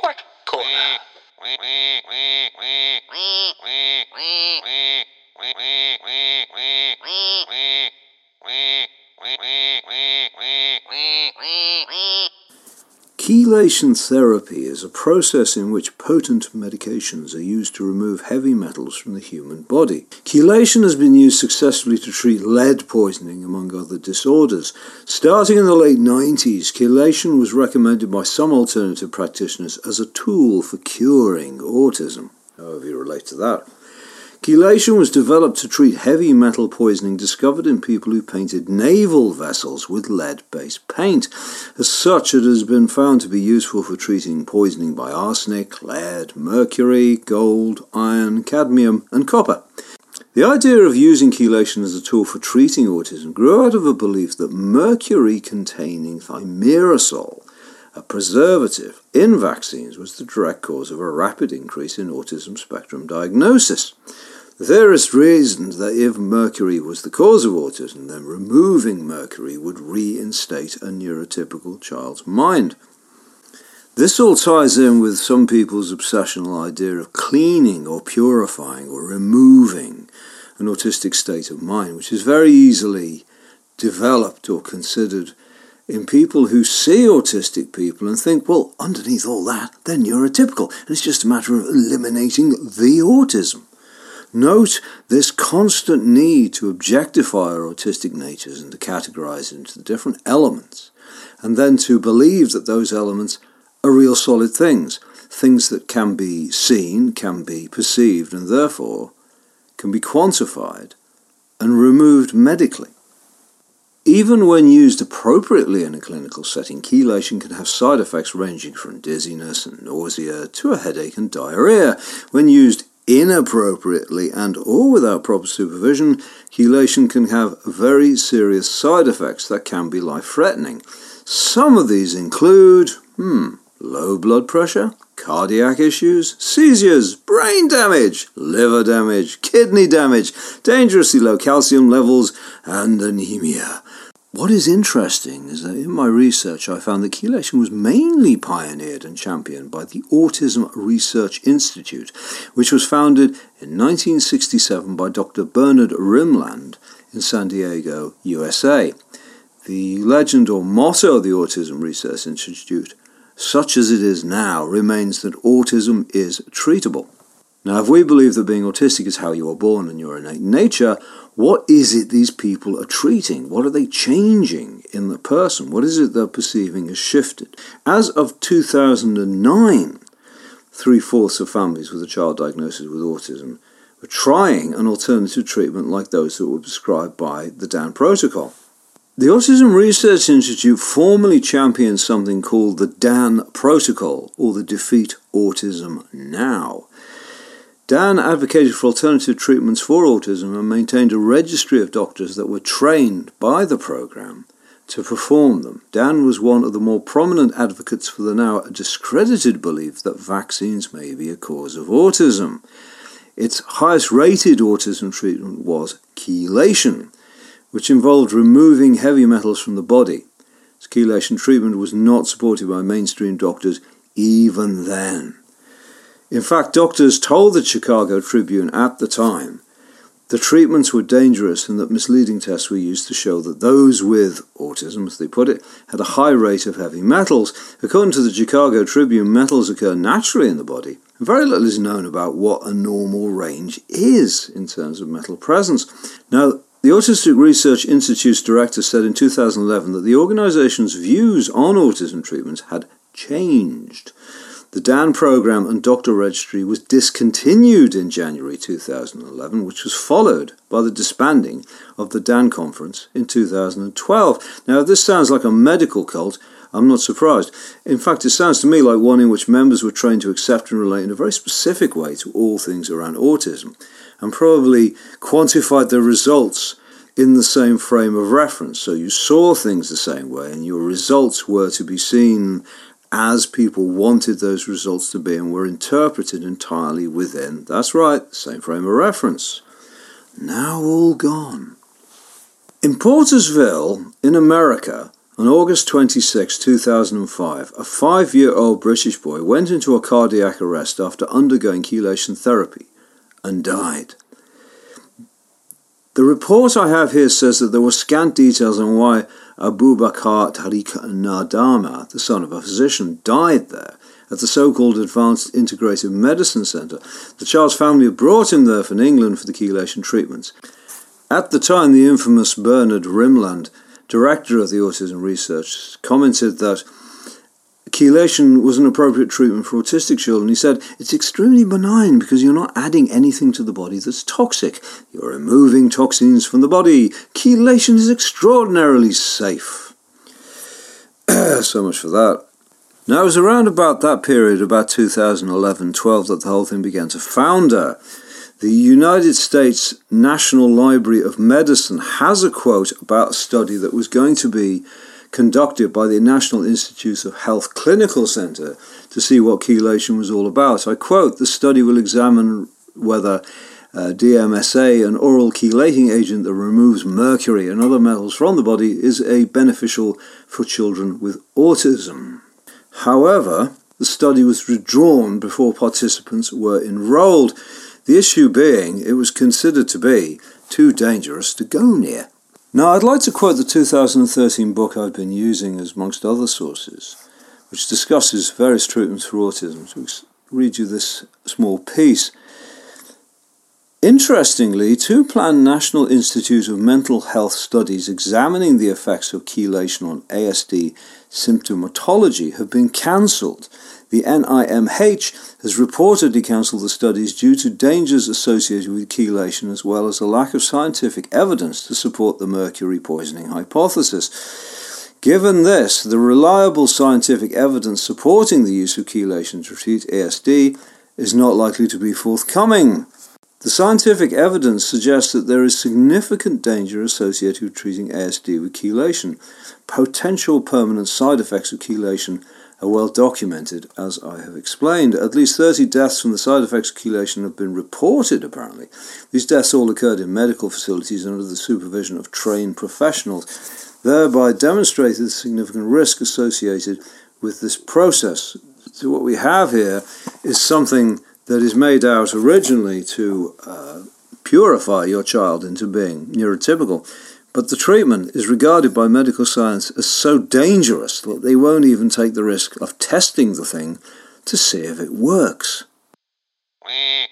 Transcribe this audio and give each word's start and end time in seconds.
Quack 0.00 0.18
corner. 0.44 0.98
Chelation 13.32 13.96
therapy 13.96 14.66
is 14.66 14.84
a 14.84 14.90
process 14.90 15.56
in 15.56 15.70
which 15.70 15.96
potent 15.96 16.50
medications 16.54 17.34
are 17.34 17.40
used 17.40 17.74
to 17.76 17.86
remove 17.86 18.26
heavy 18.26 18.52
metals 18.52 18.94
from 18.94 19.14
the 19.14 19.20
human 19.20 19.62
body. 19.62 20.02
Chelation 20.26 20.82
has 20.82 20.96
been 20.96 21.14
used 21.14 21.38
successfully 21.38 21.96
to 21.96 22.12
treat 22.12 22.42
lead 22.42 22.86
poisoning, 22.88 23.42
among 23.42 23.74
other 23.74 23.96
disorders. 23.96 24.74
Starting 25.06 25.56
in 25.56 25.64
the 25.64 25.74
late 25.74 25.96
90s, 25.96 26.74
chelation 26.74 27.38
was 27.38 27.54
recommended 27.54 28.10
by 28.10 28.22
some 28.22 28.52
alternative 28.52 29.10
practitioners 29.10 29.78
as 29.78 29.98
a 29.98 30.04
tool 30.04 30.60
for 30.60 30.76
curing 30.76 31.56
autism. 31.56 32.28
However, 32.58 32.84
you 32.84 32.98
relate 32.98 33.24
to 33.28 33.36
that. 33.36 33.66
Chelation 34.42 34.98
was 34.98 35.08
developed 35.08 35.58
to 35.58 35.68
treat 35.68 35.98
heavy 35.98 36.32
metal 36.32 36.68
poisoning 36.68 37.16
discovered 37.16 37.64
in 37.64 37.80
people 37.80 38.12
who 38.12 38.20
painted 38.20 38.68
naval 38.68 39.32
vessels 39.32 39.88
with 39.88 40.10
lead 40.10 40.42
based 40.50 40.88
paint. 40.88 41.28
As 41.78 41.88
such, 41.88 42.34
it 42.34 42.42
has 42.42 42.64
been 42.64 42.88
found 42.88 43.20
to 43.20 43.28
be 43.28 43.40
useful 43.40 43.84
for 43.84 43.94
treating 43.94 44.44
poisoning 44.44 44.96
by 44.96 45.12
arsenic, 45.12 45.80
lead, 45.80 46.34
mercury, 46.34 47.18
gold, 47.18 47.86
iron, 47.94 48.42
cadmium, 48.42 49.06
and 49.12 49.28
copper. 49.28 49.62
The 50.34 50.42
idea 50.42 50.78
of 50.78 50.96
using 50.96 51.30
chelation 51.30 51.84
as 51.84 51.94
a 51.94 52.02
tool 52.02 52.24
for 52.24 52.40
treating 52.40 52.86
autism 52.86 53.32
grew 53.32 53.64
out 53.64 53.74
of 53.74 53.86
a 53.86 53.94
belief 53.94 54.36
that 54.38 54.50
mercury 54.50 55.38
containing 55.38 56.18
thimerosal, 56.18 57.41
a 57.94 58.02
preservative, 58.02 59.02
in 59.12 59.38
vaccines 59.38 59.98
was 59.98 60.16
the 60.16 60.24
direct 60.24 60.62
cause 60.62 60.90
of 60.90 60.98
a 60.98 61.10
rapid 61.10 61.52
increase 61.52 61.98
in 61.98 62.08
autism 62.08 62.56
spectrum 62.56 63.06
diagnosis. 63.06 63.94
The 64.58 64.66
theorist 64.66 65.12
reasoned 65.12 65.74
that 65.74 65.96
if 65.96 66.16
mercury 66.16 66.80
was 66.80 67.02
the 67.02 67.10
cause 67.10 67.44
of 67.44 67.52
autism, 67.52 68.08
then 68.08 68.24
removing 68.24 69.04
mercury 69.04 69.58
would 69.58 69.78
reinstate 69.78 70.76
a 70.76 70.86
neurotypical 70.86 71.80
child's 71.80 72.26
mind. 72.26 72.76
This 73.94 74.18
all 74.18 74.36
ties 74.36 74.78
in 74.78 75.00
with 75.00 75.18
some 75.18 75.46
people's 75.46 75.92
obsessional 75.92 76.66
idea 76.66 76.94
of 76.94 77.12
cleaning 77.12 77.86
or 77.86 78.00
purifying 78.00 78.88
or 78.88 79.04
removing 79.04 80.08
an 80.58 80.66
autistic 80.66 81.14
state 81.14 81.50
of 81.50 81.60
mind, 81.60 81.96
which 81.96 82.12
is 82.12 82.22
very 82.22 82.50
easily 82.50 83.24
developed 83.76 84.48
or 84.48 84.62
considered 84.62 85.32
in 85.92 86.06
people 86.06 86.46
who 86.46 86.64
see 86.64 87.04
autistic 87.04 87.70
people 87.74 88.08
and 88.08 88.18
think, 88.18 88.48
well, 88.48 88.74
underneath 88.80 89.26
all 89.26 89.44
that, 89.44 89.74
they're 89.84 89.98
neurotypical, 89.98 90.72
and 90.80 90.90
it's 90.90 91.02
just 91.02 91.22
a 91.22 91.28
matter 91.28 91.54
of 91.54 91.66
eliminating 91.66 92.50
the 92.50 93.00
autism. 93.04 93.64
Note 94.32 94.80
this 95.08 95.30
constant 95.30 96.06
need 96.06 96.54
to 96.54 96.70
objectify 96.70 97.52
our 97.52 97.60
autistic 97.60 98.14
natures 98.14 98.62
and 98.62 98.72
to 98.72 98.78
categorize 98.78 99.52
into 99.52 99.76
the 99.76 99.84
different 99.84 100.22
elements, 100.24 100.90
and 101.42 101.58
then 101.58 101.76
to 101.76 102.00
believe 102.00 102.52
that 102.52 102.64
those 102.64 102.90
elements 102.90 103.38
are 103.84 103.92
real 103.92 104.16
solid 104.16 104.54
things, 104.54 104.98
things 105.28 105.68
that 105.68 105.88
can 105.88 106.16
be 106.16 106.50
seen, 106.50 107.12
can 107.12 107.44
be 107.44 107.68
perceived, 107.68 108.32
and 108.32 108.48
therefore 108.48 109.12
can 109.76 109.90
be 109.90 110.00
quantified 110.00 110.92
and 111.60 111.78
removed 111.78 112.32
medically. 112.32 112.88
Even 114.04 114.48
when 114.48 114.66
used 114.66 115.00
appropriately 115.00 115.84
in 115.84 115.94
a 115.94 116.00
clinical 116.00 116.42
setting, 116.42 116.82
chelation 116.82 117.40
can 117.40 117.52
have 117.52 117.68
side 117.68 118.00
effects 118.00 118.34
ranging 118.34 118.74
from 118.74 119.00
dizziness 119.00 119.64
and 119.64 119.80
nausea 119.80 120.48
to 120.48 120.72
a 120.72 120.78
headache 120.78 121.16
and 121.16 121.30
diarrhea. 121.30 121.96
When 122.32 122.48
used 122.48 122.84
inappropriately 123.06 124.30
and 124.30 124.56
or 124.56 124.90
without 124.90 125.22
proper 125.22 125.46
supervision, 125.46 126.16
chelation 126.50 127.08
can 127.08 127.28
have 127.28 127.62
very 127.64 128.16
serious 128.16 128.68
side 128.68 129.06
effects 129.06 129.46
that 129.46 129.64
can 129.64 129.88
be 129.88 130.00
life-threatening. 130.00 130.82
Some 131.24 131.78
of 131.78 131.86
these 131.86 132.16
include, 132.16 132.90
hmm, 133.14 133.54
low 133.78 134.18
blood 134.18 134.48
pressure, 134.48 134.94
cardiac 135.22 135.78
issues, 135.78 136.36
seizures, 136.42 137.14
brain 137.14 137.68
damage, 137.68 138.26
liver 138.34 138.82
damage, 138.82 139.40
kidney 139.40 139.86
damage, 139.86 140.32
dangerously 140.64 141.20
low 141.20 141.38
calcium 141.38 141.88
levels, 141.88 142.32
and 142.64 143.00
anemia. 143.00 143.82
What 144.32 144.50
is 144.50 144.66
interesting 144.66 145.48
is 145.48 145.62
that 145.62 145.76
in 145.76 145.90
my 145.90 146.06
research 146.06 146.68
I 146.68 146.80
found 146.80 147.04
that 147.04 147.12
chelation 147.12 147.60
was 147.60 147.70
mainly 147.70 148.36
pioneered 148.36 149.04
and 149.04 149.16
championed 149.16 149.70
by 149.70 149.84
the 149.84 150.02
Autism 150.10 150.70
Research 150.74 151.46
Institute, 151.46 152.10
which 152.54 152.72
was 152.72 152.86
founded 152.86 153.30
in 153.60 153.76
1967 153.78 154.96
by 154.96 155.10
Dr. 155.10 155.44
Bernard 155.44 155.90
Rimland 155.90 156.78
in 157.12 157.20
San 157.20 157.48
Diego, 157.48 158.14
USA. 158.24 158.94
The 159.66 159.98
legend 159.98 160.48
or 160.48 160.64
motto 160.64 161.16
of 161.16 161.22
the 161.22 161.30
Autism 161.30 161.80
Research 161.80 162.26
Institute, 162.26 162.94
such 163.42 163.76
as 163.76 163.90
it 163.90 164.02
is 164.02 164.22
now, 164.24 164.64
remains 164.64 165.22
that 165.22 165.42
autism 165.42 166.08
is 166.14 166.40
treatable. 166.50 167.08
Now, 167.64 167.80
if 167.80 167.88
we 167.88 168.02
believe 168.02 168.34
that 168.34 168.44
being 168.44 168.62
autistic 168.62 169.06
is 169.06 169.18
how 169.18 169.32
you 169.32 169.48
are 169.50 169.56
born 169.56 169.88
and 169.88 170.00
your 170.00 170.18
innate 170.18 170.40
nature, 170.40 170.98
what 171.34 171.64
is 171.68 171.94
it 171.94 172.10
these 172.10 172.30
people 172.30 172.78
are 172.80 172.84
treating? 172.84 173.48
What 173.48 173.64
are 173.64 173.70
they 173.70 173.86
changing 173.86 174.82
in 174.92 175.08
the 175.08 175.18
person? 175.18 175.70
What 175.70 175.84
is 175.84 175.98
it 175.98 176.12
they're 176.12 176.26
perceiving 176.26 176.88
has 176.88 176.98
shifted? 176.98 177.56
As 177.86 178.10
of 178.10 178.38
2009, 178.40 179.98
three 180.72 181.00
fourths 181.00 181.40
of 181.40 181.50
families 181.50 181.92
with 181.92 182.02
a 182.02 182.06
child 182.06 182.38
diagnosed 182.38 182.80
with 182.80 182.90
autism 182.90 183.58
were 184.00 184.08
trying 184.08 184.74
an 184.74 184.86
alternative 184.86 185.46
treatment 185.46 185.86
like 185.86 186.10
those 186.10 186.38
that 186.38 186.48
were 186.48 186.58
prescribed 186.58 187.16
by 187.16 187.48
the 187.48 187.68
DAN 187.68 187.92
protocol. 187.92 188.54
The 189.18 189.26
Autism 189.26 189.74
Research 189.74 190.30
Institute 190.30 190.78
formally 190.78 191.38
championed 191.38 192.00
something 192.00 192.40
called 192.40 192.78
the 192.78 192.86
DAN 192.86 193.44
Protocol, 193.52 194.32
or 194.38 194.54
the 194.54 194.62
Defeat 194.64 195.16
Autism 195.34 196.06
Now. 196.14 196.86
Dan 197.86 198.18
advocated 198.18 198.74
for 198.74 198.86
alternative 198.86 199.36
treatments 199.36 199.82
for 199.82 200.04
autism 200.04 200.58
and 200.58 200.66
maintained 200.66 201.12
a 201.12 201.18
registry 201.18 201.82
of 201.82 201.90
doctors 201.90 202.36
that 202.36 202.46
were 202.46 202.58
trained 202.58 203.32
by 203.38 203.66
the 203.66 203.76
program 203.76 204.46
to 204.86 205.02
perform 205.02 205.60
them. 205.60 205.82
Dan 205.92 206.24
was 206.24 206.40
one 206.40 206.64
of 206.64 206.72
the 206.72 206.80
more 206.80 206.98
prominent 206.98 207.52
advocates 207.54 208.08
for 208.08 208.22
the 208.22 208.34
now 208.34 208.60
discredited 208.60 209.60
belief 209.60 210.02
that 210.04 210.18
vaccines 210.18 210.94
may 210.94 211.14
be 211.14 211.28
a 211.28 211.36
cause 211.36 211.76
of 211.76 211.88
autism. 211.88 212.64
Its 213.36 213.60
highest 213.60 214.10
rated 214.10 214.60
autism 214.60 215.12
treatment 215.12 215.66
was 215.66 216.00
chelation, 216.16 217.12
which 217.72 217.90
involved 217.90 218.32
removing 218.32 218.94
heavy 218.94 219.26
metals 219.26 219.60
from 219.60 219.74
the 219.74 219.82
body. 219.82 220.22
Its 220.76 220.86
chelation 220.86 221.36
treatment 221.36 221.76
was 221.76 221.92
not 221.92 222.28
supported 222.28 222.68
by 222.68 222.80
mainstream 222.82 223.36
doctors 223.36 223.80
even 224.14 224.84
then. 224.84 225.34
In 226.30 226.42
fact, 226.42 226.74
doctors 226.74 227.18
told 227.18 227.54
the 227.54 227.64
Chicago 227.64 228.20
Tribune 228.20 228.70
at 228.70 228.98
the 228.98 229.08
time 229.08 229.60
the 230.32 230.38
treatments 230.38 230.94
were 230.94 231.02
dangerous 231.02 231.68
and 231.68 231.78
that 231.78 231.90
misleading 231.90 232.40
tests 232.40 232.70
were 232.70 232.78
used 232.78 233.06
to 233.06 233.12
show 233.12 233.42
that 233.42 233.60
those 233.60 234.02
with 234.02 234.40
autism, 234.54 235.06
as 235.06 235.18
they 235.18 235.28
put 235.28 235.46
it, 235.46 235.62
had 235.88 236.00
a 236.00 236.14
high 236.16 236.30
rate 236.30 236.64
of 236.64 236.76
heavy 236.76 237.02
metals. 237.02 237.76
According 237.82 238.12
to 238.12 238.22
the 238.22 238.32
Chicago 238.32 238.82
Tribune, 238.82 239.30
metals 239.30 239.68
occur 239.68 239.94
naturally 239.94 240.48
in 240.48 240.56
the 240.56 240.64
body. 240.64 240.96
and 241.18 241.26
Very 241.26 241.44
little 241.44 241.66
is 241.66 241.78
known 241.78 242.06
about 242.06 242.34
what 242.34 242.66
a 242.66 242.72
normal 242.72 243.28
range 243.28 243.80
is 243.90 244.48
in 244.48 244.66
terms 244.66 245.02
of 245.02 245.08
metal 245.08 245.36
presence. 245.36 245.84
Now, 246.30 246.60
the 246.82 246.88
Autistic 246.88 247.38
Research 247.38 247.84
Institute's 247.84 248.42
director 248.42 248.82
said 248.82 249.04
in 249.04 249.14
2011 249.14 249.92
that 249.92 250.00
the 250.00 250.16
organization's 250.16 250.96
views 250.96 251.48
on 251.50 251.76
autism 251.76 252.24
treatments 252.24 252.62
had 252.70 252.86
changed. 253.12 254.10
The 254.72 254.80
DAN 254.80 255.12
program 255.12 255.66
and 255.66 255.80
doctor 255.80 256.12
registry 256.12 256.64
was 256.64 256.80
discontinued 256.80 257.94
in 257.94 258.10
January 258.10 258.56
2011, 258.56 259.64
which 259.64 259.84
was 259.84 259.94
followed 259.94 260.52
by 260.68 260.80
the 260.80 260.90
disbanding 260.90 261.64
of 261.96 262.10
the 262.10 262.20
DAN 262.20 262.50
conference 262.50 263.06
in 263.14 263.26
2012. 263.26 264.62
Now, 264.66 264.82
this 264.82 265.04
sounds 265.04 265.30
like 265.30 265.44
a 265.44 265.52
medical 265.52 266.04
cult, 266.04 266.38
I'm 266.72 266.88
not 266.88 267.00
surprised. 267.00 267.54
In 267.84 267.98
fact, 267.98 268.24
it 268.24 268.30
sounds 268.30 268.60
to 268.60 268.66
me 268.66 268.80
like 268.80 268.98
one 268.98 269.20
in 269.20 269.28
which 269.28 269.46
members 269.46 269.82
were 269.82 269.92
trained 269.92 270.22
to 270.22 270.30
accept 270.30 270.70
and 270.70 270.80
relate 270.80 271.04
in 271.04 271.10
a 271.10 271.14
very 271.14 271.32
specific 271.32 271.94
way 271.94 272.16
to 272.16 272.32
all 272.32 272.58
things 272.58 272.90
around 272.90 273.16
autism, 273.16 273.76
and 274.22 274.32
probably 274.32 274.92
quantified 275.20 275.90
the 275.90 276.00
results 276.00 276.76
in 277.16 277.34
the 277.34 277.42
same 277.42 277.76
frame 277.76 278.16
of 278.16 278.30
reference. 278.30 278.80
So 278.80 278.92
you 278.92 279.10
saw 279.10 279.54
things 279.54 279.90
the 279.90 279.96
same 279.96 280.30
way, 280.30 280.52
and 280.52 280.64
your 280.64 280.80
results 280.80 281.46
were 281.46 281.70
to 281.72 281.84
be 281.84 281.98
seen 281.98 282.64
as 283.10 283.44
people 283.44 283.86
wanted 283.88 284.40
those 284.40 284.66
results 284.66 285.10
to 285.12 285.18
be 285.18 285.36
and 285.36 285.52
were 285.52 285.66
interpreted 285.66 286.42
entirely 286.42 287.06
within, 287.06 287.64
that's 287.64 287.94
right, 287.94 288.26
the 288.26 288.34
same 288.34 288.62
frame 288.62 288.86
of 288.86 288.92
reference. 288.92 289.60
Now 290.40 290.80
all 290.80 291.14
gone. 291.14 291.76
In 292.82 292.94
Portersville, 292.94 294.14
in 294.22 294.34
America, 294.34 295.12
On 295.38 295.48
August 295.48 295.88
26, 295.88 296.58
2005, 296.58 297.72
a 297.78 297.84
five 297.84 298.34
year 298.34 298.54
old 298.54 298.82
British 298.82 299.16
boy 299.16 299.42
went 299.42 299.70
into 299.70 299.96
a 299.96 300.00
cardiac 300.00 300.60
arrest 300.60 301.00
after 301.00 301.28
undergoing 301.30 301.82
chelation 301.82 302.36
therapy 302.36 302.84
and 303.44 303.64
died. 303.64 304.14
The 306.14 306.24
report 306.24 306.76
I 306.76 306.88
have 306.88 307.12
here 307.12 307.30
says 307.30 307.58
that 307.58 307.68
there 307.68 307.80
were 307.80 307.90
scant 307.90 308.34
details 308.34 308.78
on 308.78 308.98
why 308.98 309.24
Abu 309.58 309.96
Bakr 309.96 310.54
Tariq 310.54 310.92
Nadama, 311.06 312.08
the 312.10 312.18
son 312.18 312.42
of 312.42 312.52
a 312.52 312.60
physician, 312.60 313.20
died 313.24 313.70
there 313.70 313.96
at 314.30 314.40
the 314.40 314.46
so-called 314.46 314.98
Advanced 314.98 315.54
Integrative 315.54 316.10
Medicine 316.10 316.64
Centre. 316.64 316.98
The 317.38 317.44
child's 317.44 317.76
family 317.76 318.10
brought 318.10 318.52
him 318.52 318.64
there 318.64 318.82
from 318.82 319.00
England 319.00 319.38
for 319.38 319.46
the 319.46 319.52
chelation 319.52 320.02
treatments. 320.02 320.52
At 321.30 321.50
the 321.50 321.58
time, 321.58 321.92
the 321.92 322.06
infamous 322.06 322.54
Bernard 322.54 323.04
Rimland, 323.04 323.70
director 324.08 324.58
of 324.58 324.70
the 324.70 324.76
autism 324.76 325.22
research, 325.22 325.96
commented 326.02 326.58
that 326.58 326.84
chelation 327.92 328.62
was 328.62 328.78
an 328.78 328.86
appropriate 328.86 329.30
treatment 329.30 329.66
for 329.66 329.80
autistic 329.80 330.18
children. 330.18 330.48
He 330.48 330.54
said, 330.54 330.82
It's 330.98 331.14
extremely 331.14 331.64
benign 331.64 332.18
because 332.18 332.42
you're 332.42 332.52
not 332.52 332.72
adding 332.74 333.10
anything 333.10 333.52
to 333.52 333.62
the 333.62 333.72
body 333.72 333.98
that's 333.98 334.24
toxic. 334.24 334.82
You're 335.12 335.30
removing 335.30 335.90
toxins 335.90 336.44
from 336.44 336.62
the 336.62 336.68
body. 336.68 337.10
Chelation 337.34 337.94
is 337.94 338.10
extraordinarily 338.10 339.12
safe. 339.12 339.94
so 341.28 341.82
much 341.82 341.98
for 341.98 342.08
that. 342.08 342.44
Now, 343.06 343.22
it 343.22 343.24
was 343.24 343.36
around 343.36 343.68
about 343.68 344.00
that 344.00 344.22
period, 344.22 344.62
about 344.62 344.88
2011 344.88 345.92
12, 345.92 346.26
that 346.28 346.42
the 346.42 346.48
whole 346.48 346.64
thing 346.64 346.82
began 346.82 347.08
to 347.10 347.18
founder. 347.18 347.98
The 348.60 348.70
United 348.70 349.34
States 349.34 349.94
National 350.08 350.70
Library 350.70 351.20
of 351.20 351.36
Medicine 351.36 351.98
has 351.98 352.44
a 352.44 352.50
quote 352.50 352.92
about 353.02 353.30
a 353.30 353.34
study 353.34 353.76
that 353.76 353.92
was 353.92 354.06
going 354.06 354.36
to 354.36 354.48
be 354.48 354.84
conducted 355.32 355.92
by 355.92 356.06
the 356.06 356.20
National 356.20 356.64
Institutes 356.64 357.24
of 357.24 357.38
Health 357.38 357.74
Clinical 357.74 358.26
Center 358.26 358.76
to 359.10 359.20
see 359.20 359.40
what 359.40 359.62
chelation 359.62 360.16
was 360.18 360.30
all 360.30 360.46
about. 360.46 360.86
I 360.86 360.94
quote 360.94 361.38
The 361.38 361.46
study 361.46 361.82
will 361.82 361.98
examine 361.98 362.68
whether 362.94 363.42
uh, 363.94 364.12
DMSA, 364.14 365.06
an 365.06 365.16
oral 365.16 365.50
chelating 365.50 366.10
agent 366.10 366.44
that 366.44 366.54
removes 366.54 367.04
mercury 367.04 367.68
and 367.68 367.82
other 367.82 367.98
metals 367.98 368.34
from 368.34 368.56
the 368.56 368.62
body, 368.62 368.92
is 368.92 369.20
a 369.20 369.46
beneficial 369.46 370.14
for 370.46 370.64
children 370.64 371.18
with 371.18 371.42
autism. 371.56 372.40
However, 373.00 373.74
the 373.98 374.04
study 374.04 374.44
was 374.44 374.66
withdrawn 374.66 375.38
before 375.38 375.72
participants 375.72 376.52
were 376.52 376.82
enrolled, 376.82 377.58
the 378.04 378.18
issue 378.18 378.48
being 378.48 378.98
it 378.98 379.12
was 379.12 379.30
considered 379.30 379.88
to 379.88 379.98
be 379.98 380.40
too 380.68 380.92
dangerous 380.92 381.54
to 381.54 381.64
go 381.64 381.94
near. 381.96 382.31
Now, 382.74 382.92
I'd 382.92 383.02
like 383.02 383.20
to 383.22 383.32
quote 383.32 383.58
the 383.58 383.64
2013 383.64 384.72
book 384.72 384.96
I've 384.96 385.12
been 385.12 385.30
using 385.30 385.78
as 385.78 385.92
amongst 385.92 386.24
other 386.24 386.46
sources, 386.46 387.16
which 387.70 387.86
discusses 387.86 388.50
various 388.50 388.86
treatments 388.86 389.26
for 389.26 389.36
autism. 389.36 389.86
So, 389.86 390.26
read 390.50 390.78
you 390.78 390.86
this 390.86 391.26
small 391.44 391.78
piece. 391.78 392.32
Interestingly, 394.00 394.96
two 394.96 395.22
planned 395.22 395.62
National 395.62 396.06
Institute 396.10 396.66
of 396.68 396.78
Mental 396.78 397.20
Health 397.20 397.52
studies 397.52 398.08
examining 398.08 398.78
the 398.78 398.88
effects 398.88 399.34
of 399.34 399.44
chelation 399.44 400.08
on 400.08 400.22
ASD 400.22 400.96
symptomatology 401.30 402.56
have 402.56 402.70
been 402.70 402.88
cancelled. 402.88 403.68
The 404.12 404.24
NIMH 404.24 405.62
has 405.62 405.78
reportedly 405.78 406.44
cancelled 406.44 406.82
the 406.82 406.90
studies 406.90 407.34
due 407.34 407.54
to 407.56 407.70
dangers 407.70 408.28
associated 408.28 408.92
with 408.92 409.08
chelation 409.08 409.72
as 409.72 409.86
well 409.86 410.06
as 410.06 410.20
a 410.20 410.26
lack 410.26 410.52
of 410.52 410.62
scientific 410.62 411.28
evidence 411.32 411.86
to 411.86 411.94
support 411.94 412.38
the 412.38 412.46
mercury 412.46 413.00
poisoning 413.00 413.46
hypothesis. 413.48 415.14
Given 415.22 415.62
this, 415.62 416.02
the 416.02 416.18
reliable 416.18 416.86
scientific 416.86 417.52
evidence 417.54 418.02
supporting 418.02 418.64
the 418.64 418.74
use 418.74 418.98
of 418.98 419.06
chelation 419.06 419.66
to 419.66 419.74
treat 419.74 420.06
ASD 420.08 420.78
is 421.16 421.32
not 421.32 421.54
likely 421.54 421.88
to 421.88 421.98
be 421.98 422.12
forthcoming. 422.12 423.06
The 423.60 423.70
scientific 423.70 424.34
evidence 424.34 424.84
suggests 424.84 425.32
that 425.32 425.46
there 425.46 425.64
is 425.64 425.80
significant 425.80 426.60
danger 426.60 427.02
associated 427.02 427.62
with 427.62 427.74
treating 427.74 428.10
ASD 428.10 428.60
with 428.60 428.74
chelation. 428.74 429.38
Potential 429.86 430.60
permanent 430.60 431.08
side 431.08 431.40
effects 431.40 431.72
of 431.72 431.78
chelation 431.78 432.44
are 432.82 432.88
well 432.88 433.08
documented, 433.08 433.86
as 433.96 434.18
I 434.22 434.42
have 434.42 434.56
explained. 434.56 435.14
At 435.14 435.36
least 435.36 435.56
30 435.56 435.86
deaths 435.86 436.20
from 436.20 436.32
the 436.32 436.38
side 436.38 436.64
effects 436.64 436.90
of 436.90 436.96
chelation 436.96 437.44
have 437.44 437.56
been 437.56 437.72
reported, 437.72 438.42
apparently. 438.42 438.88
These 439.30 439.46
deaths 439.46 439.72
all 439.72 439.88
occurred 439.88 440.18
in 440.18 440.34
medical 440.34 440.68
facilities 440.68 441.24
under 441.24 441.44
the 441.44 441.56
supervision 441.56 442.18
of 442.18 442.32
trained 442.32 442.76
professionals, 442.76 444.00
thereby 444.02 444.52
demonstrating 444.52 445.24
the 445.24 445.30
significant 445.30 445.84
risk 445.84 446.20
associated 446.20 446.98
with 447.40 447.60
this 447.60 447.76
process. 447.76 448.56
So, 448.92 449.10
what 449.10 449.22
we 449.22 449.36
have 449.36 449.70
here 449.70 450.02
is 450.42 450.60
something 450.60 451.20
that 451.46 451.62
is 451.62 451.74
made 451.74 452.04
out 452.04 452.34
originally 452.34 453.04
to 453.04 453.54
uh, 453.64 454.02
purify 454.44 455.04
your 455.04 455.22
child 455.22 455.64
into 455.64 455.86
being 455.86 456.26
neurotypical. 456.26 457.06
But 457.54 457.68
the 457.68 457.76
treatment 457.76 458.34
is 458.34 458.48
regarded 458.48 458.94
by 458.94 459.08
medical 459.08 459.44
science 459.44 459.90
as 459.90 460.06
so 460.06 460.38
dangerous 460.38 461.20
that 461.20 461.42
they 461.42 461.54
won't 461.54 461.84
even 461.84 462.08
take 462.08 462.32
the 462.32 462.44
risk 462.44 462.80
of 462.80 462.98
testing 462.98 463.54
the 463.54 463.66
thing 463.66 463.98
to 464.46 464.56
see 464.56 464.80
if 464.80 464.98
it 464.98 465.12
works. 465.12 465.84